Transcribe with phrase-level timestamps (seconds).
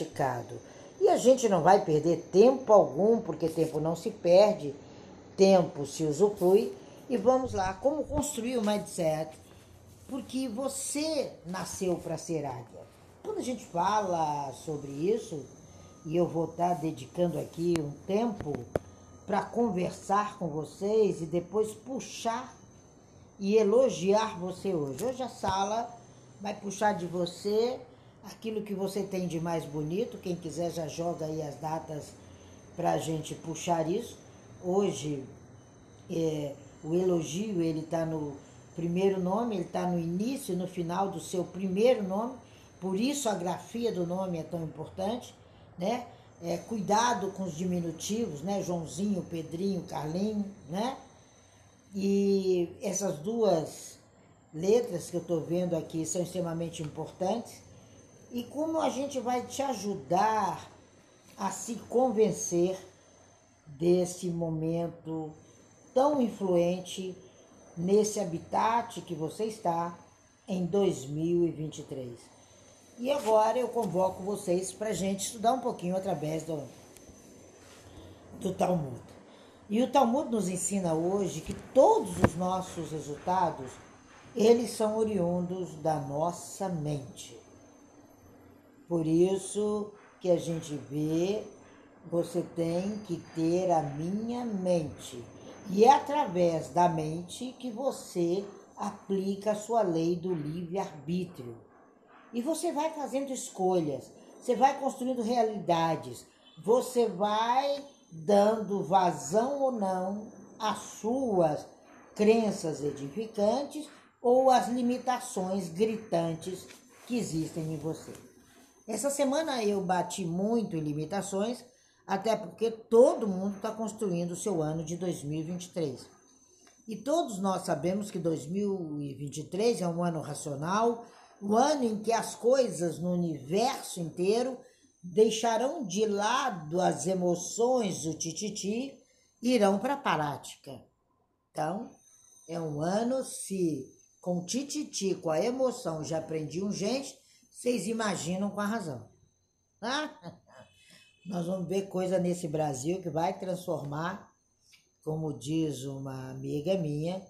[0.00, 0.60] praticado.
[1.00, 4.74] E a gente não vai perder tempo algum, porque tempo não se perde,
[5.36, 6.72] tempo se usufrui.
[7.08, 9.30] E vamos lá, como construir o mindset?
[10.06, 12.80] Porque você nasceu para ser águia.
[13.22, 15.44] Quando a gente fala sobre isso,
[16.04, 18.52] e eu vou estar dedicando aqui um tempo
[19.26, 22.54] para conversar com vocês e depois puxar
[23.38, 25.04] e elogiar você hoje.
[25.04, 25.88] Hoje a sala
[26.40, 27.78] vai puxar de você
[28.24, 30.18] aquilo que você tem de mais bonito.
[30.18, 32.12] Quem quiser já joga aí as datas
[32.76, 34.16] para a gente puxar isso.
[34.62, 35.24] Hoje
[36.10, 38.36] é, o elogio ele está no
[38.76, 42.34] primeiro nome, ele está no início, no final do seu primeiro nome.
[42.80, 45.34] Por isso a grafia do nome é tão importante,
[45.78, 46.06] né?
[46.42, 48.62] É, cuidado com os diminutivos, né?
[48.62, 50.96] Joãozinho, Pedrinho, Carlinho, né?
[51.94, 53.98] E essas duas
[54.54, 57.60] letras que eu estou vendo aqui são extremamente importantes.
[58.32, 60.70] E como a gente vai te ajudar
[61.36, 62.78] a se convencer
[63.66, 65.32] desse momento
[65.94, 67.16] tão influente
[67.76, 69.98] nesse habitat que você está
[70.46, 72.18] em 2023.
[72.98, 76.62] E agora eu convoco vocês para a gente estudar um pouquinho através do,
[78.40, 79.00] do Talmud.
[79.70, 83.70] E o Talmud nos ensina hoje que todos os nossos resultados,
[84.36, 87.39] eles são oriundos da nossa mente.
[88.90, 91.44] Por isso que a gente vê,
[92.10, 95.24] você tem que ter a minha mente.
[95.70, 98.44] E é através da mente que você
[98.76, 101.56] aplica a sua lei do livre-arbítrio.
[102.32, 106.26] E você vai fazendo escolhas, você vai construindo realidades,
[106.58, 110.26] você vai dando vazão ou não
[110.58, 111.64] às suas
[112.16, 113.88] crenças edificantes
[114.20, 116.66] ou às limitações gritantes
[117.06, 118.29] que existem em você.
[118.88, 121.64] Essa semana eu bati muito em limitações,
[122.06, 126.08] até porque todo mundo está construindo o seu ano de 2023.
[126.88, 131.06] E todos nós sabemos que 2023 é um ano racional,
[131.40, 134.58] o ano em que as coisas no universo inteiro
[135.02, 138.92] deixarão de lado as emoções do tititi
[139.40, 140.84] e irão para a prática.
[141.50, 141.90] Então,
[142.48, 143.86] é um ano se
[144.20, 147.16] com tititi, com a emoção, já aprendiam gente,
[147.60, 149.06] vocês imaginam com a razão.
[149.82, 150.10] Ah,
[151.28, 154.32] nós vamos ver coisa nesse Brasil que vai transformar,
[155.04, 157.22] como diz uma amiga minha,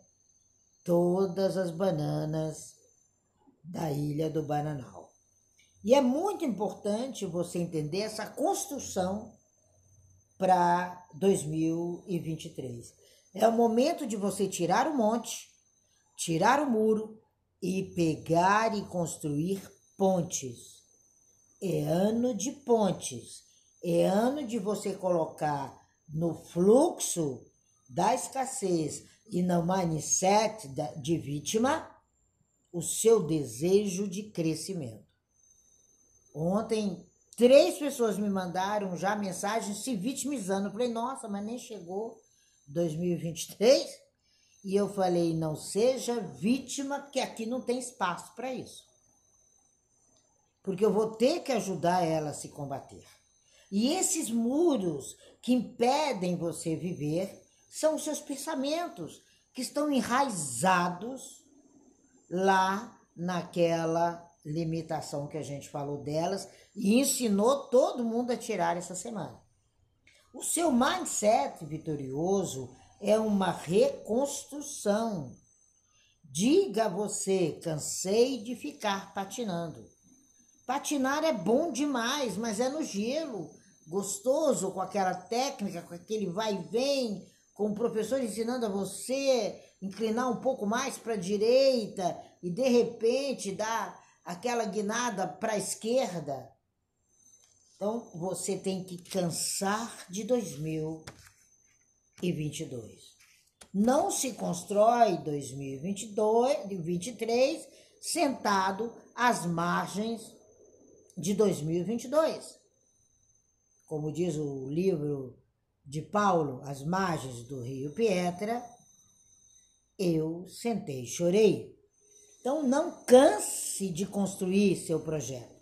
[0.84, 2.76] todas as bananas
[3.64, 5.10] da ilha do Bananal.
[5.82, 9.36] E é muito importante você entender essa construção
[10.38, 12.94] para 2023.
[13.34, 15.48] É o momento de você tirar o monte,
[16.16, 17.20] tirar o muro
[17.60, 20.80] e pegar e construir pontes.
[21.62, 23.44] É ano de pontes.
[23.84, 25.78] É ano de você colocar
[26.08, 27.44] no fluxo
[27.86, 30.68] da escassez e no mindset
[31.02, 31.86] de vítima
[32.72, 35.04] o seu desejo de crescimento.
[36.34, 37.06] Ontem,
[37.36, 40.68] três pessoas me mandaram já mensagens se vitimizando.
[40.68, 42.18] Eu falei, nossa, mas nem chegou
[42.68, 43.86] 2023.
[44.64, 48.88] E eu falei, não seja vítima, que aqui não tem espaço para isso.
[50.62, 53.04] Porque eu vou ter que ajudar ela a se combater.
[53.70, 57.40] E esses muros que impedem você viver
[57.70, 59.22] são os seus pensamentos,
[59.54, 61.44] que estão enraizados
[62.30, 68.94] lá naquela limitação que a gente falou delas e ensinou todo mundo a tirar essa
[68.94, 69.40] semana.
[70.32, 75.36] O seu mindset vitorioso é uma reconstrução.
[76.22, 79.84] Diga você, cansei de ficar patinando.
[80.70, 83.50] Patinar é bom demais, mas é no gelo,
[83.88, 89.60] gostoso, com aquela técnica, com aquele vai e vem, com o professor ensinando a você
[89.82, 95.58] inclinar um pouco mais para a direita e de repente dar aquela guinada para a
[95.58, 96.48] esquerda.
[97.74, 103.16] Então você tem que cansar de 2022.
[103.74, 107.66] Não se constrói 2022, 2023
[108.00, 110.38] sentado às margens
[111.16, 112.58] de 2022.
[113.86, 115.38] Como diz o livro
[115.84, 118.64] de Paulo, As Margens do Rio Pietra,
[119.98, 121.76] eu sentei e chorei.
[122.40, 125.60] Então não canse de construir seu projeto.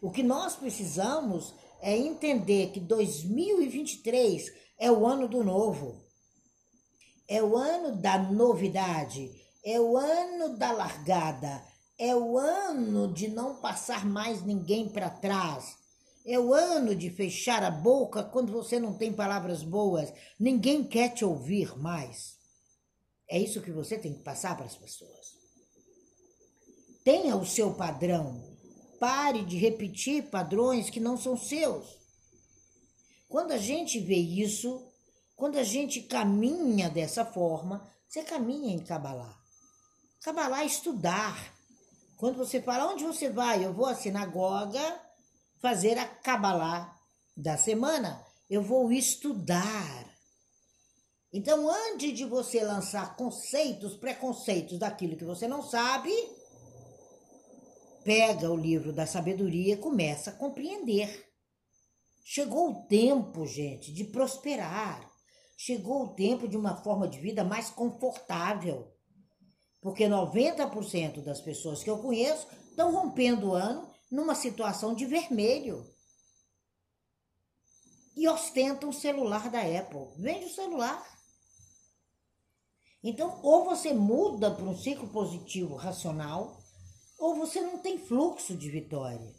[0.00, 6.04] O que nós precisamos é entender que 2023 é o ano do novo.
[7.28, 9.30] É o ano da novidade,
[9.64, 11.62] é o ano da largada,
[12.00, 15.76] é o ano de não passar mais ninguém para trás.
[16.24, 20.10] É o ano de fechar a boca quando você não tem palavras boas.
[20.38, 22.38] Ninguém quer te ouvir mais.
[23.28, 25.36] É isso que você tem que passar para as pessoas.
[27.04, 28.48] Tenha o seu padrão.
[28.98, 31.98] Pare de repetir padrões que não são seus.
[33.28, 34.86] Quando a gente vê isso,
[35.36, 39.38] quando a gente caminha dessa forma, você caminha em Kabbalah.
[40.22, 41.59] Kabbalah é estudar.
[42.20, 43.64] Quando você fala, onde você vai?
[43.64, 45.00] Eu vou à sinagoga
[45.58, 46.94] fazer a Kabbalah
[47.34, 48.22] da semana.
[48.50, 50.04] Eu vou estudar.
[51.32, 56.12] Então, antes de você lançar conceitos, preconceitos daquilo que você não sabe,
[58.04, 61.26] pega o livro da sabedoria e começa a compreender.
[62.22, 65.10] Chegou o tempo, gente, de prosperar.
[65.56, 68.92] Chegou o tempo de uma forma de vida mais confortável.
[69.80, 75.86] Porque 90% das pessoas que eu conheço estão rompendo o ano numa situação de vermelho.
[78.16, 80.08] E ostentam o celular da Apple.
[80.18, 81.02] Vende o celular.
[83.02, 86.60] Então, ou você muda para um ciclo positivo racional,
[87.18, 89.34] ou você não tem fluxo de vitória.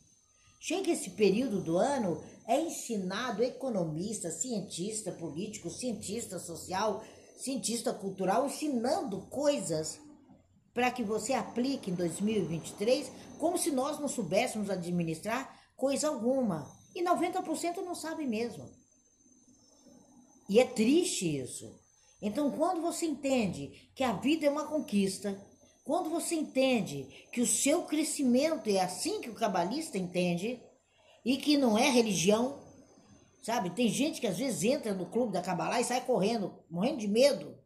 [0.59, 7.03] Chega esse período do ano, é ensinado economista, cientista político, cientista social,
[7.37, 9.99] cientista cultural, ensinando coisas
[10.73, 16.71] para que você aplique em 2023 como se nós não soubéssemos administrar coisa alguma.
[16.95, 18.69] E 90% não sabe mesmo.
[20.49, 21.79] E é triste isso.
[22.21, 25.41] Então, quando você entende que a vida é uma conquista,
[25.83, 30.61] quando você entende que o seu crescimento é assim que o cabalista entende,
[31.23, 32.59] e que não é religião,
[33.41, 33.69] sabe?
[33.71, 37.07] Tem gente que às vezes entra no clube da Cabalá e sai correndo, morrendo de
[37.07, 37.57] medo,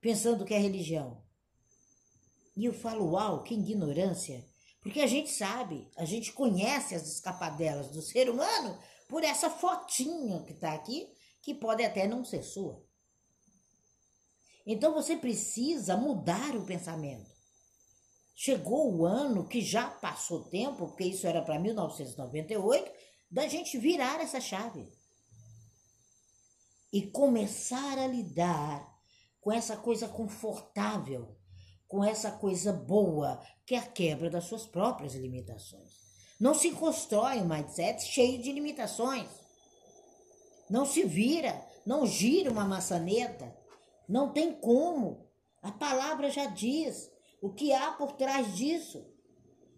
[0.00, 1.22] pensando que é religião.
[2.56, 4.44] E eu falo, uau, que ignorância.
[4.80, 8.78] Porque a gente sabe, a gente conhece as escapadelas do ser humano
[9.08, 11.08] por essa fotinha que está aqui,
[11.42, 12.84] que pode até não ser sua.
[14.66, 17.30] Então você precisa mudar o pensamento.
[18.34, 22.90] Chegou o ano que já passou tempo, porque isso era para 1998,
[23.30, 24.92] da gente virar essa chave
[26.92, 28.92] e começar a lidar
[29.40, 31.33] com essa coisa confortável,
[31.94, 35.92] com essa coisa boa, que é a quebra das suas próprias limitações.
[36.40, 39.28] Não se constrói um mindset cheio de limitações.
[40.68, 43.56] Não se vira, não gira uma maçaneta
[44.08, 45.30] não tem como.
[45.62, 47.10] A palavra já diz
[47.40, 49.06] o que há por trás disso,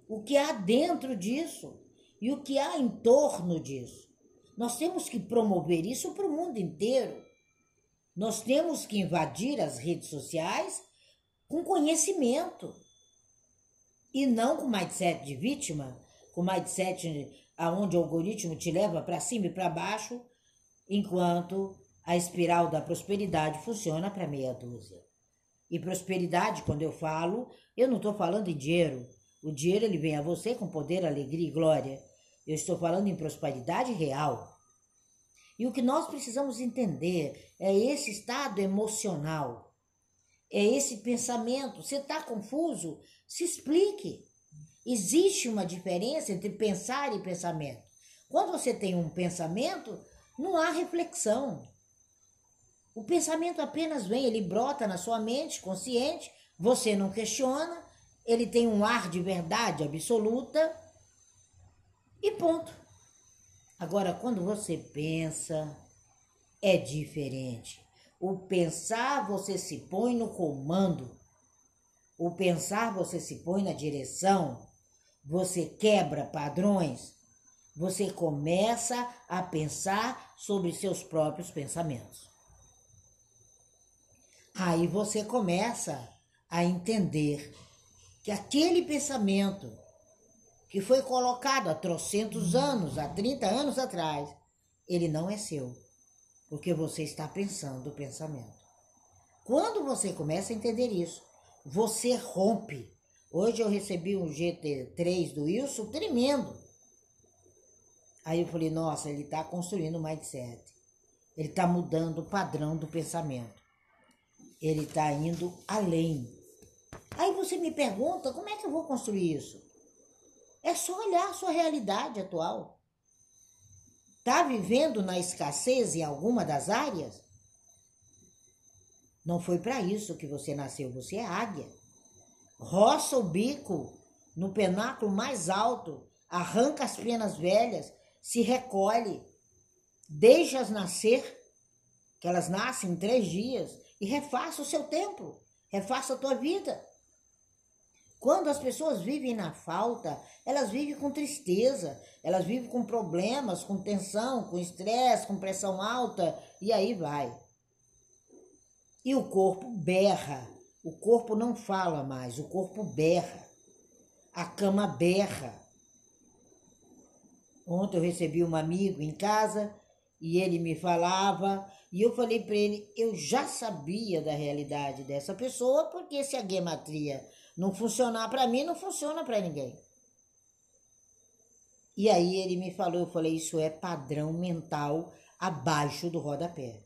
[0.08, 1.78] o que há dentro disso
[2.18, 4.08] e o que há em torno disso.
[4.56, 7.22] Nós temos que promover isso para o mundo inteiro.
[8.16, 10.82] Nós temos que invadir as redes sociais
[11.48, 12.74] com conhecimento
[14.12, 15.98] e não com mindset de vítima,
[16.34, 20.20] com mindset aonde o algoritmo te leva para cima e para baixo,
[20.88, 25.00] enquanto a espiral da prosperidade funciona para meia dúzia.
[25.70, 29.04] E prosperidade, quando eu falo, eu não estou falando em dinheiro.
[29.42, 32.00] O dinheiro ele vem a você com poder, alegria e glória.
[32.46, 34.56] Eu estou falando em prosperidade real.
[35.58, 39.65] E o que nós precisamos entender é esse estado emocional,
[40.50, 41.82] é esse pensamento.
[41.82, 43.00] Você está confuso?
[43.26, 44.24] Se explique.
[44.84, 47.82] Existe uma diferença entre pensar e pensamento.
[48.28, 49.98] Quando você tem um pensamento,
[50.38, 51.66] não há reflexão.
[52.94, 57.84] O pensamento apenas vem, ele brota na sua mente consciente, você não questiona,
[58.24, 60.74] ele tem um ar de verdade absoluta
[62.22, 62.72] e ponto.
[63.78, 65.76] Agora, quando você pensa,
[66.62, 67.85] é diferente.
[68.18, 71.16] O pensar, você se põe no comando.
[72.18, 74.66] O pensar, você se põe na direção.
[75.24, 77.14] Você quebra padrões.
[77.76, 82.26] Você começa a pensar sobre seus próprios pensamentos.
[84.54, 86.08] Aí você começa
[86.48, 87.54] a entender
[88.22, 89.70] que aquele pensamento
[90.70, 94.28] que foi colocado há trocentos anos, há 30 anos atrás,
[94.88, 95.76] ele não é seu,
[96.48, 98.56] porque você está pensando o pensamento.
[99.44, 101.22] Quando você começa a entender isso,
[101.64, 102.90] você rompe.
[103.30, 106.56] Hoje eu recebi um GT3 do Wilson tremendo.
[108.24, 110.64] Aí eu falei, nossa, ele está construindo o mindset.
[111.36, 113.66] Ele está mudando o padrão do pensamento
[114.60, 116.28] ele está indo além.
[117.16, 119.60] Aí você me pergunta, como é que eu vou construir isso?
[120.62, 122.75] É só olhar a sua realidade atual.
[124.26, 127.22] Está vivendo na escassez em alguma das áreas?
[129.24, 131.68] Não foi para isso que você nasceu, você é águia.
[132.58, 133.96] Roça o bico
[134.36, 139.24] no penáculo mais alto, arranca as penas velhas, se recolhe,
[140.08, 141.22] deixa-as nascer,
[142.18, 146.84] que elas nascem em três dias, e refaça o seu tempo, refaça a tua vida.
[148.18, 153.82] Quando as pessoas vivem na falta, elas vivem com tristeza, elas vivem com problemas, com
[153.82, 157.32] tensão, com estresse, com pressão alta, e aí vai.
[159.04, 160.44] E o corpo berra,
[160.82, 163.46] o corpo não fala mais, o corpo berra,
[164.34, 165.54] a cama berra.
[167.66, 169.74] Ontem eu recebi um amigo em casa
[170.20, 175.34] e ele me falava, e eu falei para ele, eu já sabia da realidade dessa
[175.34, 177.24] pessoa, porque se a gematria
[177.56, 179.78] não funcionar para mim, não funciona para ninguém.
[181.96, 186.84] E aí ele me falou, eu falei, isso é padrão mental abaixo do rodapé.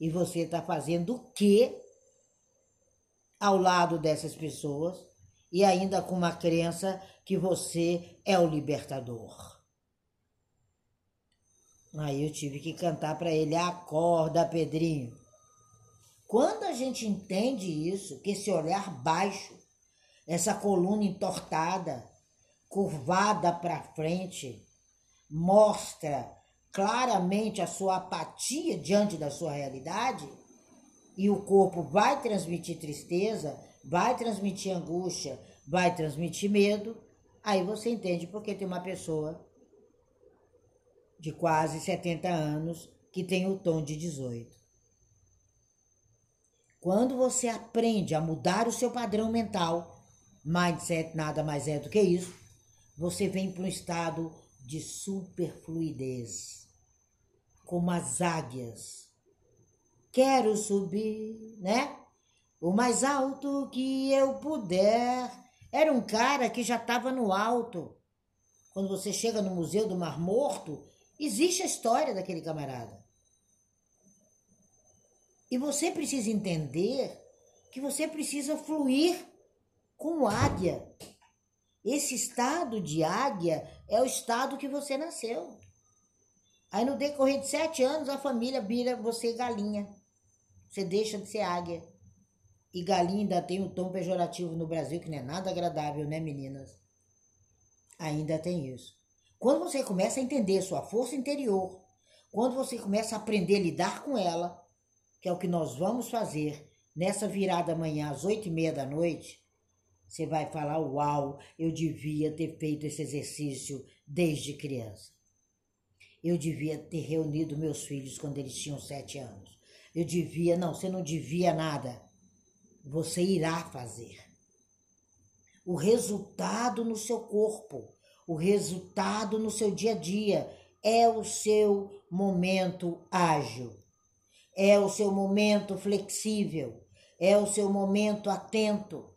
[0.00, 1.80] E você está fazendo o quê
[3.38, 4.98] ao lado dessas pessoas
[5.52, 9.52] e ainda com uma crença que você é o libertador?
[11.98, 15.16] Aí eu tive que cantar para ele: acorda, Pedrinho.
[16.26, 19.54] Quando a gente entende isso, que esse olhar baixo,
[20.34, 22.02] essa coluna entortada,
[22.66, 24.66] curvada para frente,
[25.30, 26.34] mostra
[26.72, 30.26] claramente a sua apatia diante da sua realidade,
[31.18, 36.96] e o corpo vai transmitir tristeza, vai transmitir angústia, vai transmitir medo,
[37.44, 39.38] aí você entende porque tem uma pessoa
[41.20, 44.56] de quase 70 anos que tem o tom de 18.
[46.80, 49.91] Quando você aprende a mudar o seu padrão mental,
[50.44, 52.34] mindset nada mais é do que isso,
[52.96, 56.66] você vem para um estado de superfluidez,
[57.64, 59.08] como as águias.
[60.10, 61.96] Quero subir, né?
[62.60, 65.30] O mais alto que eu puder.
[65.72, 67.96] Era um cara que já estava no alto.
[68.74, 70.84] Quando você chega no Museu do Mar Morto,
[71.24, 73.00] Existe a história daquele camarada.
[75.48, 77.16] E você precisa entender
[77.70, 79.24] que você precisa fluir
[80.02, 80.84] como águia.
[81.84, 85.56] Esse estado de águia é o estado que você nasceu.
[86.72, 89.88] Aí no decorrer de sete anos a família vira você galinha.
[90.68, 91.80] Você deixa de ser águia.
[92.74, 96.18] E galinha ainda tem um tom pejorativo no Brasil que não é nada agradável, né,
[96.18, 96.80] meninas?
[97.96, 98.96] Ainda tem isso.
[99.38, 101.80] Quando você começa a entender sua força interior,
[102.32, 104.60] quando você começa a aprender a lidar com ela,
[105.20, 108.84] que é o que nós vamos fazer nessa virada amanhã às oito e meia da
[108.84, 109.41] noite,
[110.12, 115.12] você vai falar: Uau, eu devia ter feito esse exercício desde criança.
[116.22, 119.58] Eu devia ter reunido meus filhos quando eles tinham sete anos.
[119.94, 122.02] Eu devia, não, você não devia nada.
[122.84, 124.18] Você irá fazer.
[125.64, 127.92] O resultado no seu corpo
[128.26, 130.50] o resultado no seu dia a dia
[130.82, 133.76] é o seu momento ágil,
[134.56, 136.84] é o seu momento flexível,
[137.18, 139.11] é o seu momento atento.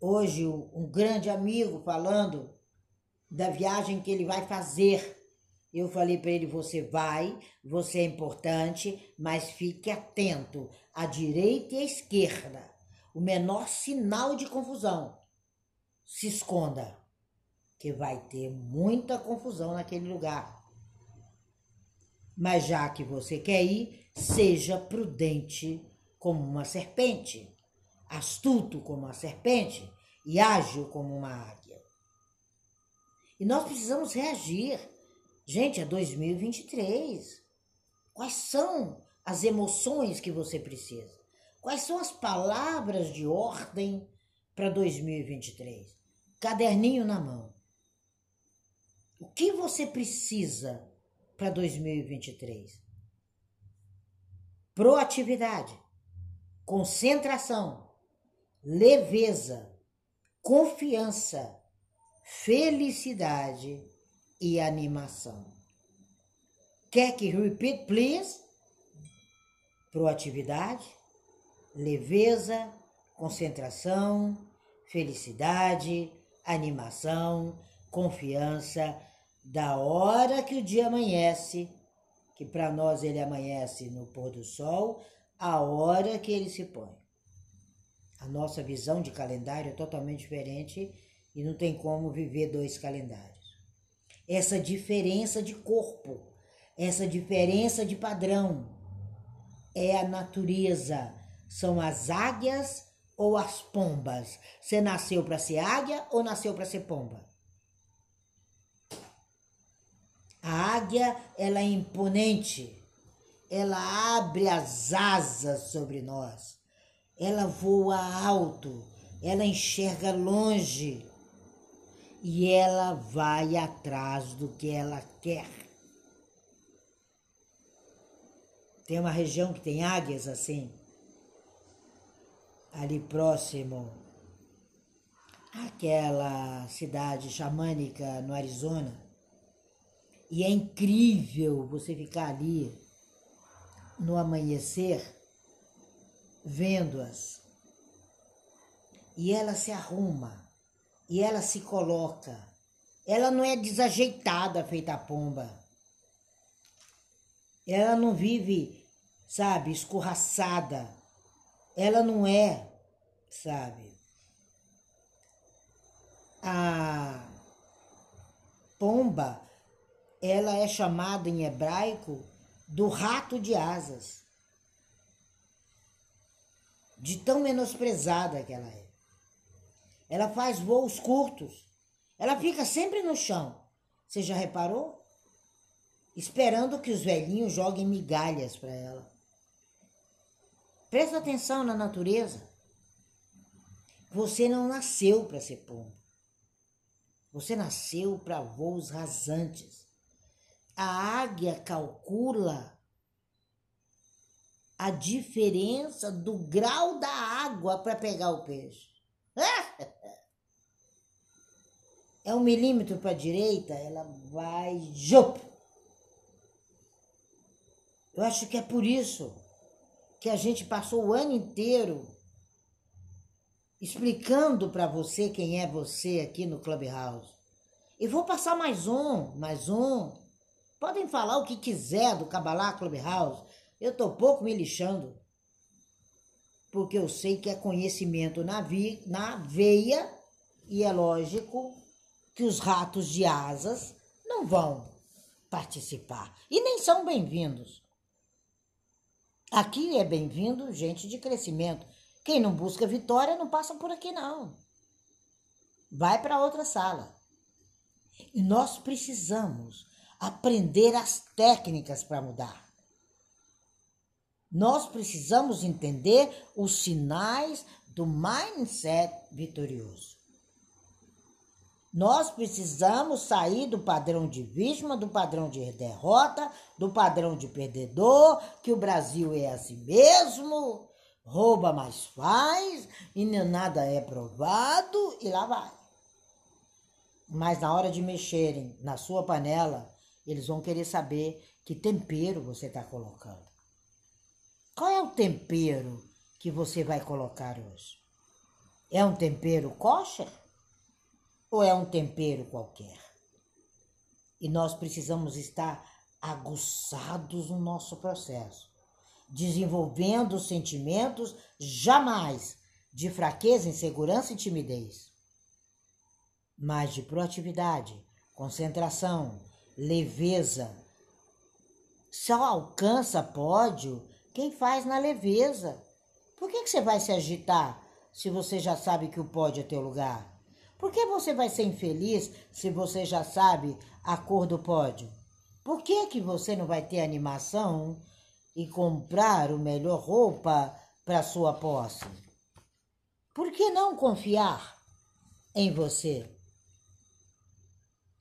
[0.00, 2.58] Hoje, um grande amigo falando
[3.30, 5.18] da viagem que ele vai fazer.
[5.70, 11.78] Eu falei para ele: você vai, você é importante, mas fique atento à direita e
[11.80, 12.64] à esquerda.
[13.14, 15.18] O menor sinal de confusão
[16.06, 16.96] se esconda,
[17.78, 20.64] que vai ter muita confusão naquele lugar.
[22.34, 25.86] Mas já que você quer ir, seja prudente
[26.18, 27.54] como uma serpente,
[28.10, 29.90] astuto como uma serpente
[30.26, 31.82] e ágil como uma águia.
[33.38, 34.78] E nós precisamos reagir.
[35.46, 37.42] Gente, é 2023.
[38.12, 41.18] Quais são as emoções que você precisa?
[41.62, 44.06] Quais são as palavras de ordem
[44.54, 46.00] para 2023?
[46.40, 47.54] caderninho na mão.
[49.18, 50.90] O que você precisa
[51.36, 52.82] para 2023?
[54.74, 55.78] Proatividade,
[56.64, 57.89] concentração,
[58.62, 59.70] leveza,
[60.42, 61.58] confiança,
[62.22, 63.82] felicidade
[64.40, 65.46] e animação.
[66.90, 68.40] Quer que repeat, please?
[69.92, 70.86] Proatividade,
[71.74, 72.72] leveza,
[73.16, 74.36] concentração,
[74.86, 76.12] felicidade,
[76.44, 77.58] animação,
[77.90, 79.00] confiança,
[79.44, 81.68] da hora que o dia amanhece,
[82.36, 85.04] que para nós ele amanhece no pôr do sol,
[85.38, 86.99] a hora que ele se põe.
[88.20, 90.94] A nossa visão de calendário é totalmente diferente
[91.34, 93.58] e não tem como viver dois calendários.
[94.28, 96.20] Essa diferença de corpo,
[96.78, 98.68] essa diferença de padrão
[99.74, 101.12] é a natureza,
[101.48, 102.86] são as águias
[103.16, 104.38] ou as pombas?
[104.60, 107.28] Você nasceu para ser águia ou nasceu para ser pomba?
[110.42, 112.76] águia, ela é imponente.
[113.50, 116.59] Ela abre as asas sobre nós.
[117.20, 118.82] Ela voa alto.
[119.22, 121.04] Ela enxerga longe.
[122.22, 125.46] E ela vai atrás do que ela quer.
[128.86, 130.68] Tem uma região que tem águias assim,
[132.72, 133.88] ali próximo
[135.52, 139.00] àquela cidade xamânica no Arizona.
[140.30, 142.76] E é incrível você ficar ali
[143.98, 145.19] no amanhecer
[146.44, 147.40] vendo-as.
[149.16, 150.48] E ela se arruma,
[151.08, 152.38] e ela se coloca.
[153.06, 155.50] Ela não é desajeitada feita a pomba.
[157.66, 158.86] Ela não vive,
[159.28, 160.88] sabe, escorraçada.
[161.76, 162.68] Ela não é,
[163.30, 163.90] sabe,
[166.42, 167.22] a
[168.78, 169.40] pomba
[170.22, 172.24] ela é chamada em hebraico
[172.66, 174.22] do rato de asas.
[177.00, 178.86] De tão menosprezada que ela é.
[180.08, 181.64] Ela faz voos curtos.
[182.18, 183.58] Ela fica sempre no chão.
[184.06, 185.04] Você já reparou?
[186.14, 189.10] Esperando que os velhinhos joguem migalhas para ela.
[190.90, 192.48] Presta atenção na natureza.
[194.12, 195.92] Você não nasceu para ser pombo.
[197.32, 199.80] Você nasceu para voos rasantes
[200.82, 202.72] a águia calcula
[204.80, 208.88] a diferença do grau da água para pegar o peixe.
[212.22, 214.78] É um milímetro para a direita, ela vai.
[214.92, 215.40] Jup.
[218.12, 219.34] Eu acho que é por isso
[220.20, 222.06] que a gente passou o ano inteiro
[223.80, 227.32] explicando para você quem é você aqui no Clubhouse.
[227.98, 230.12] E vou passar mais um, mais um,
[230.80, 233.42] Podem falar o que quiser do Kabbalah Clubhouse.
[233.80, 235.18] Eu tô pouco me lixando.
[236.70, 240.08] Porque eu sei que é conhecimento na, vi, na veia
[240.68, 241.74] e é lógico
[242.34, 244.88] que os ratos de asas não vão
[245.48, 247.82] participar e nem são bem-vindos.
[249.50, 251.84] Aqui é bem-vindo gente de crescimento.
[252.24, 254.56] Quem não busca vitória não passa por aqui não.
[255.90, 257.16] Vai para outra sala.
[258.32, 259.88] E nós precisamos
[260.20, 262.69] aprender as técnicas para mudar.
[264.50, 270.18] Nós precisamos entender os sinais do mindset vitorioso.
[271.92, 278.40] Nós precisamos sair do padrão de vítima, do padrão de derrota, do padrão de perdedor,
[278.62, 280.88] que o Brasil é assim mesmo,
[281.24, 285.70] rouba mais faz, e nada é provado, e lá vai.
[287.28, 289.88] Mas na hora de mexerem na sua panela,
[290.24, 293.49] eles vão querer saber que tempero você está colocando.
[294.80, 296.02] Qual é o tempero
[296.38, 297.98] que você vai colocar hoje?
[298.90, 300.26] É um tempero kosher?
[301.50, 302.98] Ou é um tempero qualquer?
[304.40, 305.84] E nós precisamos estar
[306.18, 308.70] aguçados no nosso processo,
[309.28, 312.56] desenvolvendo sentimentos jamais
[312.90, 315.10] de fraqueza, insegurança e timidez,
[316.56, 318.02] mas de proatividade,
[318.34, 319.42] concentração,
[319.76, 320.74] leveza.
[322.10, 325.80] Só alcança pódio quem faz na leveza.
[326.36, 329.64] Por que, que você vai se agitar se você já sabe que o pódio é
[329.64, 330.30] teu lugar?
[330.78, 335.10] Por que você vai ser infeliz se você já sabe a cor do pódio?
[335.62, 338.00] Por que, que você não vai ter animação
[338.56, 342.04] e comprar o melhor roupa para sua posse?
[343.34, 344.76] Por que não confiar
[345.54, 346.34] em você?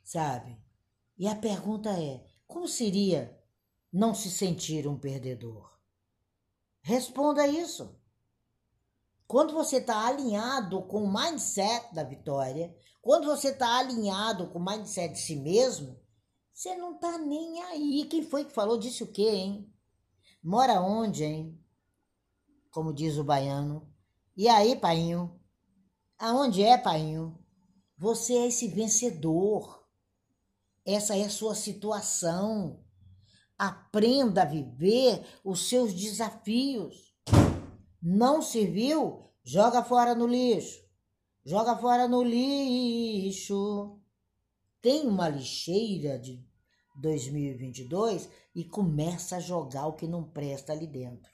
[0.03, 0.57] Sabe?
[1.17, 3.37] E a pergunta é: como seria
[3.91, 5.78] não se sentir um perdedor?
[6.89, 7.95] Responda isso.
[9.27, 14.65] Quando você está alinhado com o mindset da vitória, quando você está alinhado com o
[14.65, 16.01] mindset de si mesmo,
[16.51, 18.07] você não está nem aí.
[18.09, 19.71] Quem foi que falou disso o quê, hein?
[20.41, 21.63] Mora onde, hein?
[22.71, 23.87] Como diz o baiano.
[24.35, 25.39] E aí, painho?
[26.17, 27.37] Aonde é, painho?
[27.99, 29.87] Você é esse vencedor.
[30.83, 32.83] Essa é a sua situação.
[33.59, 37.13] Aprenda a viver os seus desafios.
[38.01, 39.29] Não serviu?
[39.43, 40.81] Joga fora no lixo.
[41.43, 43.99] Joga fora no lixo.
[44.81, 46.41] Tem uma lixeira de
[47.01, 51.29] 2022 e começa a jogar o que não presta ali dentro.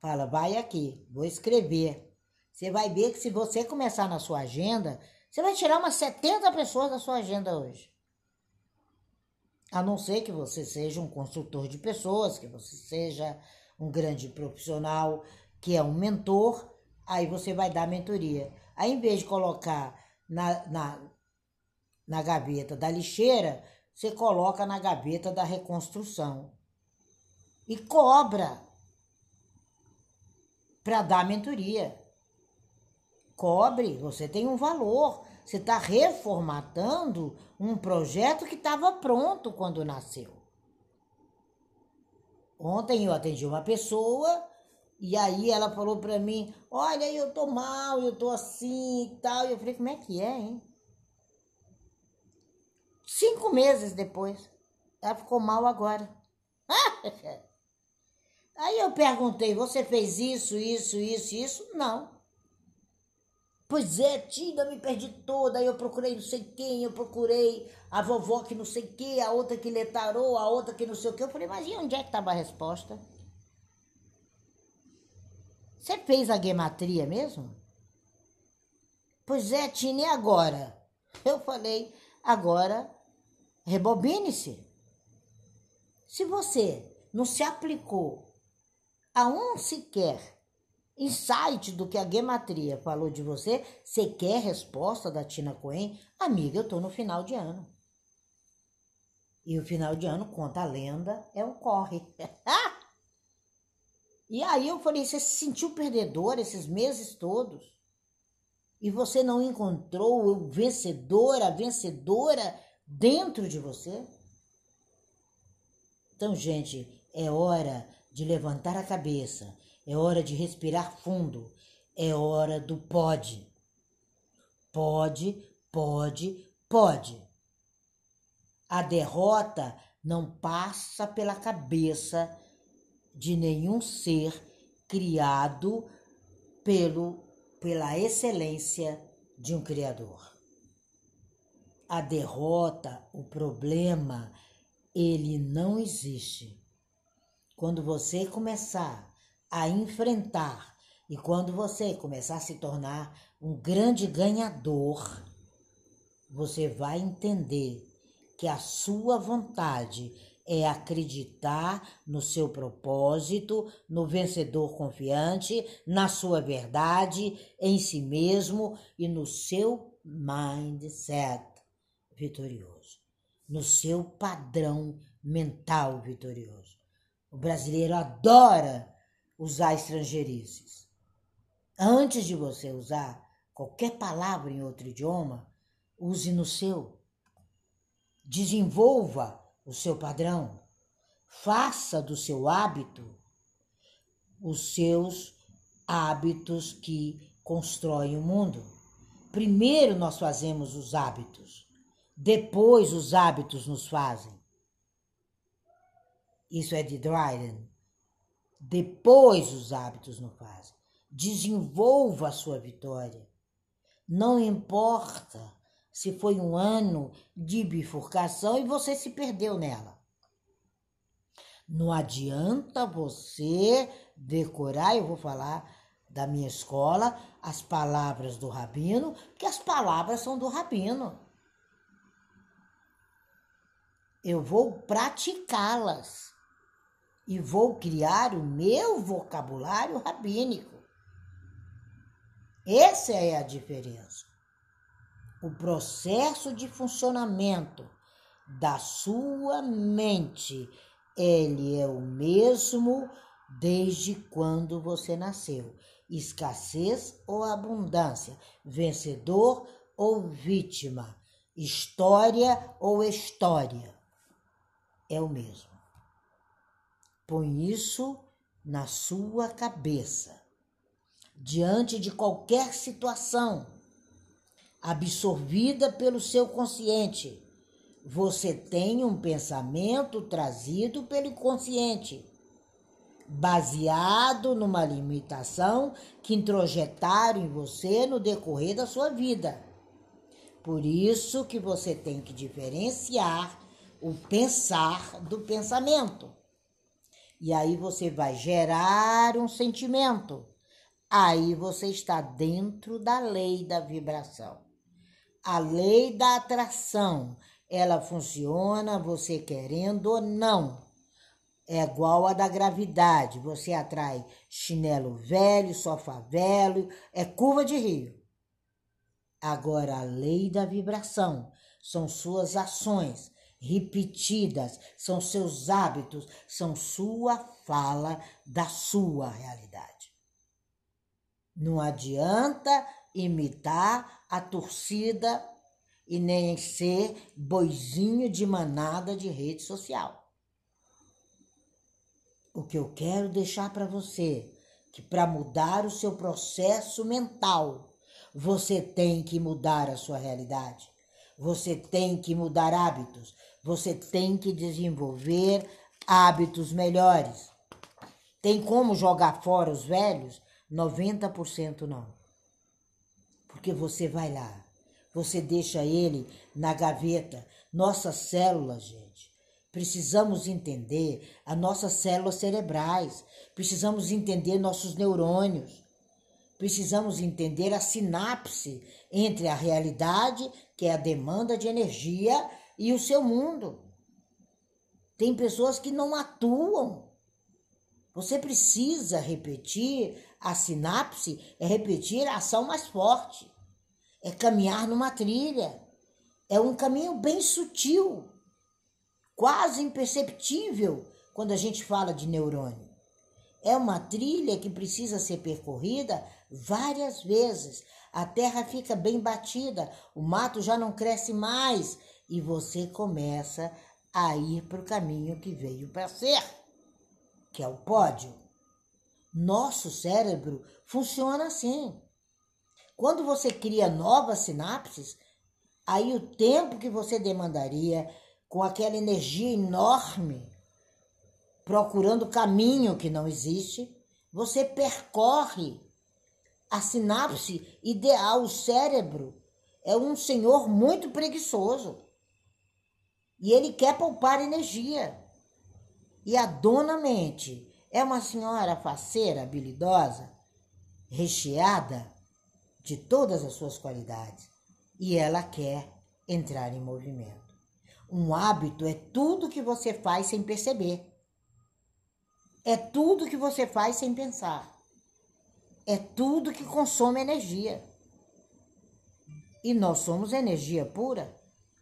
[0.00, 2.08] Fala, vai aqui, vou escrever.
[2.52, 6.52] Você vai ver que se você começar na sua agenda, você vai tirar umas 70
[6.52, 7.90] pessoas da sua agenda hoje.
[9.70, 13.38] A não ser que você seja um consultor de pessoas, que você seja
[13.78, 15.24] um grande profissional,
[15.60, 16.74] que é um mentor,
[17.06, 18.52] aí você vai dar mentoria.
[18.74, 19.94] Aí, em vez de colocar
[20.28, 21.10] na, na,
[22.06, 23.62] na gaveta da lixeira,
[23.94, 26.52] você coloca na gaveta da reconstrução.
[27.66, 28.62] E cobra
[30.82, 32.02] para dar mentoria.
[33.36, 35.27] Cobre, você tem um valor.
[35.48, 40.30] Você está reformatando um projeto que estava pronto quando nasceu.
[42.60, 44.46] Ontem eu atendi uma pessoa
[45.00, 49.46] e aí ela falou para mim: Olha, eu tô mal, eu tô assim e tal.
[49.46, 50.62] E eu falei: Como é que é, hein?
[53.06, 54.50] Cinco meses depois,
[55.00, 56.14] ela ficou mal agora.
[58.54, 61.70] Aí eu perguntei: Você fez isso, isso, isso, isso?
[61.72, 62.17] Não.
[63.68, 65.62] Pois é, tia, me perdi toda.
[65.62, 69.30] Eu procurei não sei quem, eu procurei a vovó que não sei o que, a
[69.30, 71.22] outra que letarou, a outra que não sei o que.
[71.22, 72.98] Eu falei, mas e onde é que estava a resposta?
[75.78, 77.54] Você fez a gematria mesmo?
[79.26, 80.74] Pois é, Tina, e agora?
[81.22, 82.90] Eu falei, agora
[83.66, 84.66] rebobine-se.
[86.06, 88.32] Se você não se aplicou
[89.14, 90.37] a um sequer
[90.98, 95.98] insight do que a gematria falou de você, você quer resposta da Tina Cohen?
[96.18, 97.66] Amiga, eu tô no final de ano.
[99.46, 102.02] E o final de ano, conta a lenda, é um corre.
[104.28, 107.74] e aí eu falei, você se sentiu perdedor esses meses todos?
[108.80, 114.06] E você não encontrou o vencedor, a vencedora dentro de você?
[116.14, 119.56] Então, gente, é hora de levantar a cabeça
[119.88, 121.50] é hora de respirar fundo.
[121.96, 123.50] É hora do pode.
[124.70, 127.26] Pode, pode, pode.
[128.68, 129.74] A derrota
[130.04, 132.38] não passa pela cabeça
[133.14, 134.30] de nenhum ser
[134.86, 135.88] criado
[136.62, 137.26] pelo
[137.58, 139.02] pela excelência
[139.38, 140.20] de um criador.
[141.88, 144.30] A derrota, o problema,
[144.94, 146.62] ele não existe.
[147.56, 149.08] Quando você começar
[149.50, 150.76] a enfrentar.
[151.08, 155.22] E quando você começar a se tornar um grande ganhador,
[156.30, 157.82] você vai entender
[158.38, 160.12] que a sua vontade
[160.46, 169.06] é acreditar no seu propósito, no vencedor confiante, na sua verdade, em si mesmo e
[169.08, 171.44] no seu mindset
[172.16, 172.98] vitorioso,
[173.46, 176.78] no seu padrão mental vitorioso.
[177.30, 178.88] O brasileiro adora
[179.38, 180.88] usar estrangeirices.
[181.78, 183.24] Antes de você usar
[183.54, 185.48] qualquer palavra em outro idioma,
[185.96, 186.98] use no seu.
[188.24, 190.60] Desenvolva o seu padrão.
[191.28, 193.16] Faça do seu hábito
[194.40, 195.34] os seus
[195.86, 198.64] hábitos que constroem o mundo.
[199.32, 201.68] Primeiro nós fazemos os hábitos,
[202.16, 204.32] depois os hábitos nos fazem.
[206.50, 207.67] Isso é de Dryden.
[208.58, 210.74] Depois os hábitos não fazem.
[211.10, 213.28] Desenvolva a sua vitória.
[214.08, 215.40] Não importa
[215.92, 219.98] se foi um ano de bifurcação e você se perdeu nela.
[221.68, 225.68] Não adianta você decorar, eu vou falar
[226.08, 231.18] da minha escola, as palavras do rabino, porque as palavras são do rabino.
[234.24, 236.32] Eu vou praticá-las
[237.28, 240.74] e vou criar o meu vocabulário rabínico.
[242.66, 244.24] Essa é a diferença.
[245.42, 247.88] O processo de funcionamento
[248.58, 250.68] da sua mente,
[251.14, 253.10] ele é o mesmo
[253.60, 255.76] desde quando você nasceu.
[256.08, 261.14] Escassez ou abundância, vencedor ou vítima,
[261.54, 263.94] história ou história,
[265.10, 265.77] é o mesmo.
[267.28, 268.16] Põe isso
[268.64, 270.40] na sua cabeça.
[271.36, 273.66] Diante de qualquer situação
[274.80, 277.46] absorvida pelo seu consciente,
[278.02, 282.24] você tem um pensamento trazido pelo inconsciente,
[283.28, 289.62] baseado numa limitação que introjetaram em você no decorrer da sua vida.
[290.62, 293.60] Por isso que você tem que diferenciar
[294.00, 296.37] o pensar do pensamento.
[297.40, 300.46] E aí você vai gerar um sentimento.
[301.08, 304.60] Aí você está dentro da lei da vibração.
[305.44, 307.36] A lei da atração
[307.70, 310.78] ela funciona, você querendo ou não.
[311.68, 313.38] É igual a da gravidade.
[313.40, 318.18] Você atrai chinelo velho, sofá velho, é curva de rio.
[319.40, 328.22] Agora, a lei da vibração são suas ações repetidas, são seus hábitos, são sua fala
[328.46, 330.12] da sua realidade.
[331.56, 335.44] Não adianta imitar a torcida
[336.06, 340.24] e nem ser boizinho de manada de rede social.
[342.54, 344.52] O que eu quero deixar para você
[344.92, 347.94] que para mudar o seu processo mental,
[348.34, 350.90] você tem que mudar a sua realidade.
[351.38, 353.34] Você tem que mudar hábitos.
[353.62, 355.64] Você tem que desenvolver
[356.06, 357.50] hábitos melhores.
[358.42, 360.42] Tem como jogar fora os velhos?
[360.70, 362.06] 90% não.
[363.46, 364.64] Porque você vai lá,
[365.14, 367.46] você deixa ele na gaveta.
[367.72, 369.30] Nossas células, gente.
[369.70, 373.24] Precisamos entender as nossas células cerebrais.
[373.54, 375.84] Precisamos entender nossos neurônios.
[376.56, 382.98] Precisamos entender a sinapse entre a realidade, que é a demanda de energia, e o
[382.98, 383.82] seu mundo.
[385.18, 387.10] Tem pessoas que não atuam.
[388.14, 393.50] Você precisa repetir a sinapse, é repetir a ação mais forte
[394.22, 395.80] é caminhar numa trilha.
[396.48, 398.28] É um caminho bem sutil,
[399.36, 402.87] quase imperceptível quando a gente fala de neurônio.
[403.68, 407.84] É uma trilha que precisa ser percorrida várias vezes.
[408.10, 411.98] A terra fica bem batida, o mato já não cresce mais
[412.30, 413.70] e você começa
[414.10, 416.42] a ir para o caminho que veio para ser,
[417.52, 418.34] que é o pódio.
[419.34, 421.94] Nosso cérebro funciona assim.
[422.96, 425.18] Quando você cria novas sinapses,
[425.86, 428.08] aí o tempo que você demandaria
[428.48, 430.57] com aquela energia enorme,
[431.68, 433.94] procurando caminho que não existe,
[434.32, 435.78] você percorre
[436.70, 439.34] a sinapse ideal, o cérebro.
[439.84, 441.98] É um senhor muito preguiçoso.
[443.38, 445.16] E ele quer poupar energia.
[446.24, 450.30] E a dona mente é uma senhora faceira, habilidosa,
[451.06, 452.10] recheada
[452.80, 454.48] de todas as suas qualidades
[454.98, 455.86] e ela quer
[456.26, 457.54] entrar em movimento.
[458.10, 461.06] Um hábito é tudo que você faz sem perceber.
[462.68, 464.70] É tudo que você faz sem pensar.
[465.86, 467.82] É tudo que consome energia.
[469.64, 471.34] E nós somos energia pura.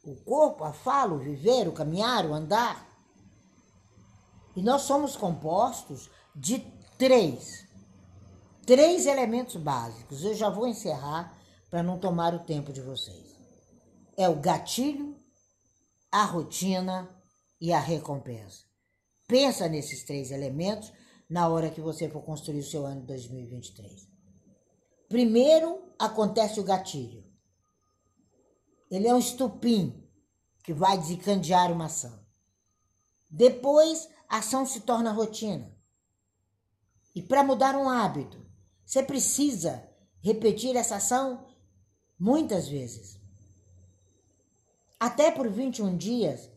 [0.05, 2.87] O corpo, a fala, o viver, o caminhar, o andar.
[4.55, 6.61] E nós somos compostos de
[6.97, 7.67] três
[8.67, 10.25] três elementos básicos.
[10.25, 11.33] Eu já vou encerrar
[11.71, 13.39] para não tomar o tempo de vocês.
[14.17, 15.17] É o gatilho,
[16.11, 17.09] a rotina
[17.61, 18.66] e a recompensa.
[19.27, 20.93] Pensa nesses três elementos
[21.29, 24.09] na hora que você for construir o seu ano 2023.
[25.09, 27.25] Primeiro acontece o gatilho.
[28.91, 30.09] Ele é um estupim
[30.63, 32.25] que vai desencadear uma ação.
[33.29, 35.75] Depois, a ação se torna rotina.
[37.15, 38.47] E para mudar um hábito,
[38.85, 39.89] você precisa
[40.21, 41.47] repetir essa ação
[42.19, 43.21] muitas vezes.
[44.99, 46.49] Até por 21 dias,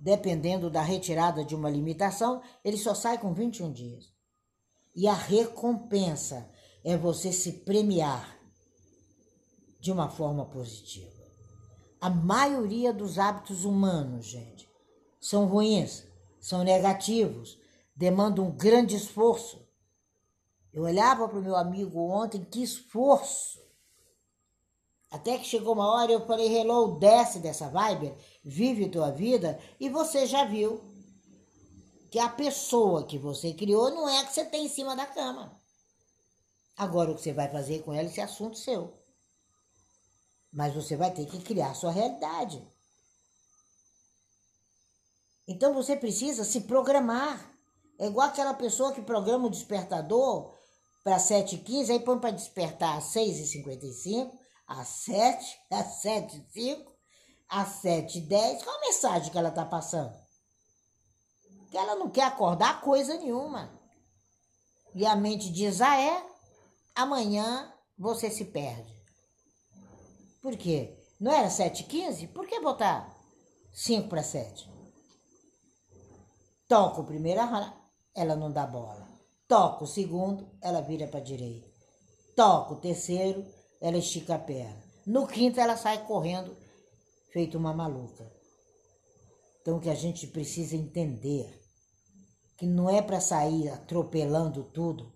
[0.00, 4.10] dependendo da retirada de uma limitação, ele só sai com 21 dias.
[4.96, 6.50] E a recompensa
[6.82, 8.38] é você se premiar
[9.78, 11.20] de uma forma positiva.
[12.00, 14.66] A maioria dos hábitos humanos, gente,
[15.20, 16.06] são ruins,
[16.40, 17.58] são negativos,
[17.94, 19.68] demandam um grande esforço.
[20.72, 23.60] Eu olhava para o meu amigo ontem, que esforço.
[25.10, 29.88] Até que chegou uma hora eu falei, hello, desce dessa vibe, vive tua vida, e
[29.88, 30.80] você já viu
[32.10, 35.06] que a pessoa que você criou não é a que você tem em cima da
[35.06, 35.60] cama.
[36.76, 38.98] Agora o que você vai fazer com ela, esse é assunto seu.
[40.52, 42.66] Mas você vai ter que criar sua realidade.
[45.46, 47.54] Então você precisa se programar.
[47.98, 50.56] É igual aquela pessoa que programa o despertador
[51.02, 54.39] para 7h15, aí põe para despertar às 6h55,
[54.70, 56.86] às 7, às 7h05,
[57.48, 58.62] às 7h10.
[58.62, 60.16] Qual a mensagem que ela está passando?
[61.70, 63.70] Que ela não quer acordar coisa nenhuma.
[64.94, 66.24] E a mente diz: ah, é?
[66.94, 68.92] Amanhã você se perde.
[70.40, 70.96] Por quê?
[71.18, 72.32] Não era 7h15?
[72.32, 73.14] Por que botar
[73.72, 74.70] 5 para 7?
[76.66, 77.40] Toca o primeiro,
[78.14, 79.06] ela não dá bola.
[79.46, 81.68] Toca o segundo, ela vira para a direita.
[82.34, 83.44] Toca o terceiro,
[83.80, 84.82] ela estica a perna.
[85.06, 86.54] No quinto, ela sai correndo,
[87.32, 88.30] feito uma maluca.
[89.60, 91.58] Então que a gente precisa entender
[92.56, 95.12] que não é para sair atropelando tudo.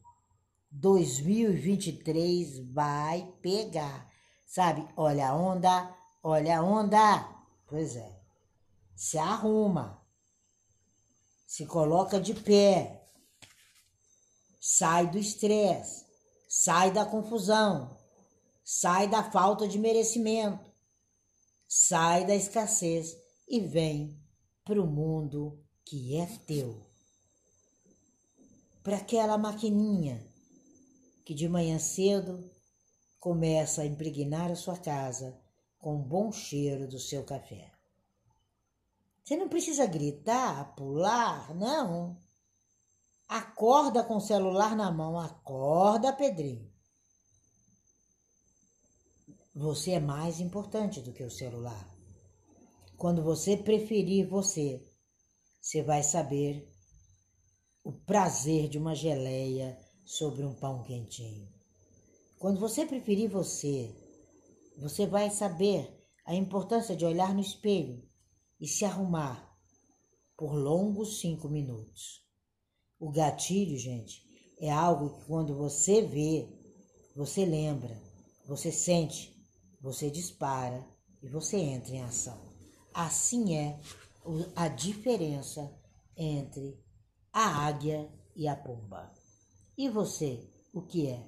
[0.71, 4.11] 2023 vai pegar.
[4.47, 4.89] Sabe?
[4.97, 7.29] Olha a onda, olha a onda.
[7.67, 8.15] Pois é.
[8.95, 10.03] Se arruma.
[11.47, 13.07] Se coloca de pé.
[14.61, 16.05] Sai do estresse.
[16.49, 17.94] Sai da confusão.
[18.65, 20.73] Sai da falta de merecimento.
[21.69, 23.15] Sai da escassez
[23.47, 24.19] e vem
[24.65, 26.83] para o mundo que é teu.
[28.83, 30.27] Para aquela maquininha
[31.27, 32.51] que de manhã cedo
[33.21, 35.39] começa a impregnar a sua casa
[35.79, 37.71] com o bom cheiro do seu café.
[39.23, 42.23] Você não precisa gritar, pular, não.
[43.29, 46.74] Acorda com o celular na mão, acorda, Pedrinho.
[49.57, 51.89] Você é mais importante do que o celular.
[52.97, 54.85] Quando você preferir você,
[55.63, 56.69] você vai saber
[57.85, 61.49] o prazer de uma geleia sobre um pão quentinho.
[62.37, 63.95] Quando você preferir você,
[64.77, 68.03] você vai saber a importância de olhar no espelho
[68.61, 69.57] e se arrumar
[70.37, 72.27] por longos cinco minutos.
[72.99, 74.21] O gatilho, gente,
[74.59, 76.49] é algo que quando você vê,
[77.15, 78.03] você lembra,
[78.47, 79.34] você sente,
[79.85, 80.83] você dispara
[81.23, 82.41] e você entra em ação.
[82.95, 83.79] Assim é
[84.57, 85.71] a diferença
[86.17, 86.83] entre
[87.31, 89.13] a águia e a pomba.
[89.77, 91.23] E você, o que é?